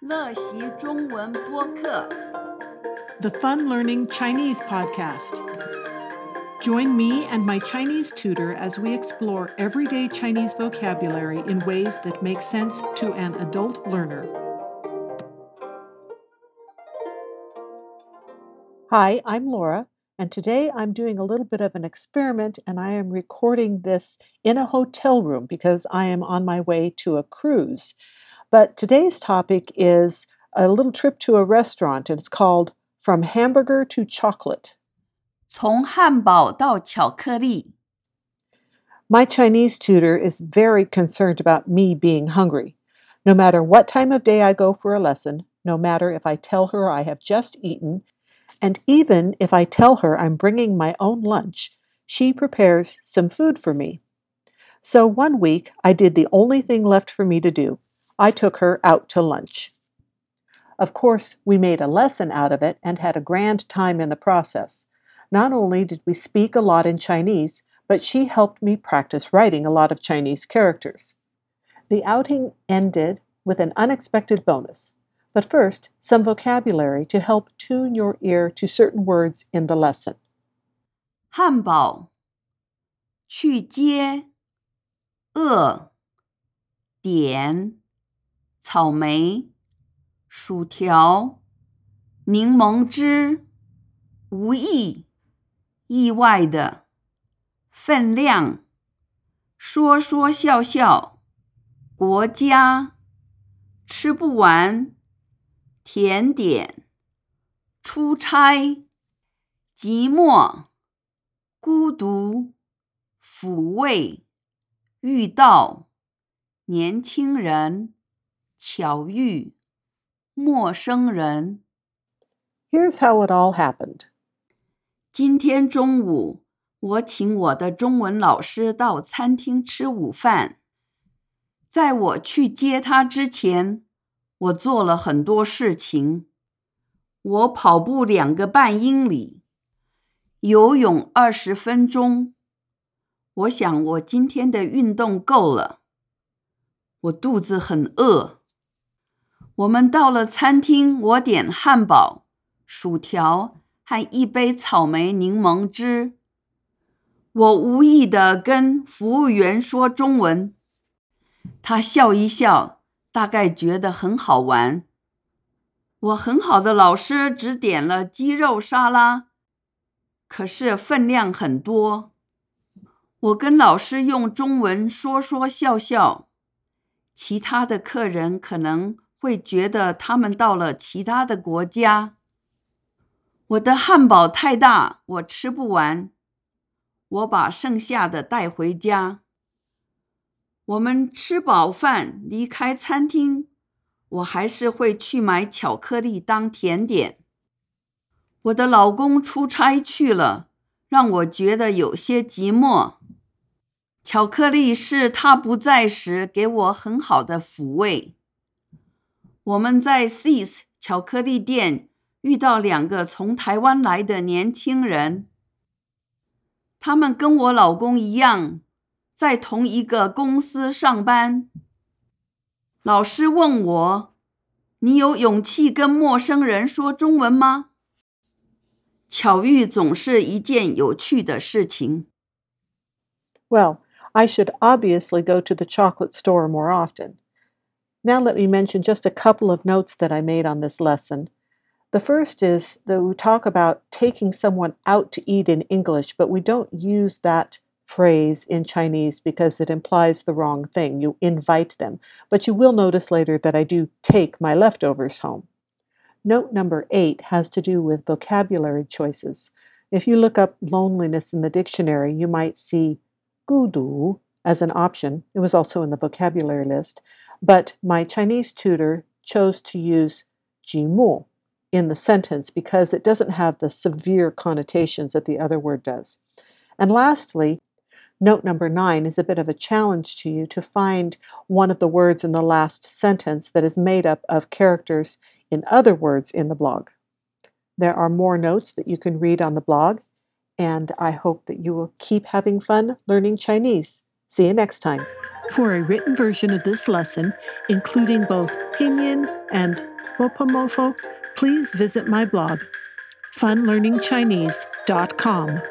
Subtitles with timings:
[0.00, 2.08] 乐习中文播客。
[3.20, 5.40] the Fun Learning Chinese podcast.
[6.62, 12.22] Join me and my Chinese tutor as we explore everyday Chinese vocabulary in ways that
[12.22, 14.28] make sense to an adult learner.
[18.90, 19.86] Hi, I'm Laura,
[20.18, 24.18] and today I'm doing a little bit of an experiment and I am recording this
[24.42, 27.94] in a hotel room because I am on my way to a cruise.
[28.50, 33.84] But today's topic is a little trip to a restaurant and it's called From Hamburger
[33.86, 34.74] to Chocolate.
[35.48, 37.74] 从汉堡到巧克力，
[39.08, 42.74] My Chinese tutor is very concerned about me being hungry.
[43.24, 46.36] No matter what time of day I go for a lesson, no matter if I
[46.36, 48.02] tell her I have just eaten,
[48.60, 51.72] and even if I tell her I'm bringing my own lunch,
[52.06, 54.00] she prepares some food for me.
[54.82, 57.78] So one week I did the only thing left for me to do.
[58.19, 59.71] I took her out to lunch.
[60.77, 64.09] Of course, we made a lesson out of it and had a grand time in
[64.09, 64.83] the process.
[65.31, 69.65] Not only did we speak a lot in Chinese, but she helped me practice writing
[69.65, 71.15] a lot of Chinese characters.
[71.89, 74.91] The outing ended with an unexpected bonus,
[75.33, 80.15] but first, some vocabulary to help tune your ear to certain words in the lesson.
[81.29, 82.09] 汉堡，
[83.27, 84.25] 去接，
[85.33, 85.89] 饿，
[87.01, 87.78] 点。
[88.59, 89.49] 草莓，
[90.27, 91.41] 薯条，
[92.25, 93.47] 柠檬汁，
[94.29, 95.07] 无意，
[95.87, 96.85] 意外的，
[97.71, 98.63] 分量，
[99.57, 101.19] 说说笑笑，
[101.95, 102.95] 国家，
[103.87, 104.95] 吃不完，
[105.83, 106.85] 甜点，
[107.81, 108.85] 出差，
[109.75, 110.65] 寂寞。
[111.61, 112.53] 孤独、
[113.21, 114.25] 抚慰、
[115.01, 115.89] 遇到、
[116.65, 117.93] 年轻人、
[118.61, 119.53] 巧遇、
[120.33, 121.63] 陌生人。
[122.69, 124.01] Here's how it all happened.
[125.13, 126.43] 今天中午，
[126.81, 130.59] 我请我的中文老师到餐厅吃午饭。
[131.69, 133.85] 在我去接他之前，
[134.37, 136.27] 我做了很多事情。
[137.21, 139.41] 我跑步两个半英里。
[140.41, 142.33] 游泳二十分钟，
[143.33, 145.79] 我想我今天的运动够了。
[146.99, 148.38] 我肚子很饿。
[149.59, 152.25] 我们到了餐厅，我点汉堡、
[152.65, 156.13] 薯条和一杯草莓柠檬汁。
[157.33, 160.55] 我无意的跟服务员说中文，
[161.61, 162.79] 他笑一笑，
[163.11, 164.85] 大概觉得很好玩。
[165.99, 169.25] 我很好的老师只点了鸡肉沙拉。
[170.29, 172.13] 可是分量很多，
[173.19, 176.29] 我跟老师用中文说说笑笑，
[177.13, 182.15] 其他的客人可能会觉得他们到了其他的国家。
[183.47, 186.09] 我的汉堡太大，我吃不完，
[187.09, 189.19] 我把剩下的带回家。
[190.65, 193.47] 我们吃饱饭离开餐厅，
[194.09, 197.17] 我还是会去买巧克力当甜点。
[198.43, 200.49] 我的老公出差去了，
[200.87, 202.97] 让我觉得有些寂寞。
[204.03, 208.15] 巧克力是他不在时给我很好的抚慰。
[209.43, 211.89] 我们在 See's 巧克力店
[212.21, 215.27] 遇到两个从台湾来的年轻人，
[216.79, 218.59] 他们跟我老公一样，
[219.15, 221.49] 在同一个公司上班。
[222.83, 224.15] 老师问我
[224.79, 227.71] ：“你有勇气跟陌生人说中文吗？”
[229.09, 232.05] 巧遇总是一件有趣的事情。
[233.47, 233.79] Well,
[234.11, 237.15] I should obviously go to the chocolate store more often.
[238.03, 241.29] Now, let me mention just a couple of notes that I made on this lesson.
[241.91, 246.29] The first is that we talk about taking someone out to eat in English, but
[246.29, 251.01] we don't use that phrase in Chinese because it implies the wrong thing.
[251.01, 251.99] You invite them.
[252.29, 255.47] But you will notice later that I do take my leftovers home.
[256.23, 259.49] Note number eight has to do with vocabulary choices.
[259.91, 262.99] If you look up loneliness in the dictionary, you might see
[263.49, 265.23] gudu as an option.
[265.33, 267.01] It was also in the vocabulary list.
[267.41, 270.23] But my Chinese tutor chose to use
[270.67, 271.25] jimo
[271.71, 276.17] in the sentence because it doesn't have the severe connotations that the other word does.
[276.77, 277.59] And lastly,
[278.19, 281.79] note number nine is a bit of a challenge to you to find one of
[281.79, 285.17] the words in the last sentence that is made up of characters
[285.51, 286.89] in other words in the blog.
[287.77, 290.01] There are more notes that you can read on the blog,
[290.57, 294.01] and I hope that you will keep having fun learning Chinese.
[294.27, 295.05] See you next time.
[295.51, 297.33] For a written version of this lesson,
[297.69, 299.81] including both Pinyin and
[300.17, 300.95] Bopomofo,
[301.35, 302.61] please visit my blog,
[303.37, 305.61] funlearningchinese.com.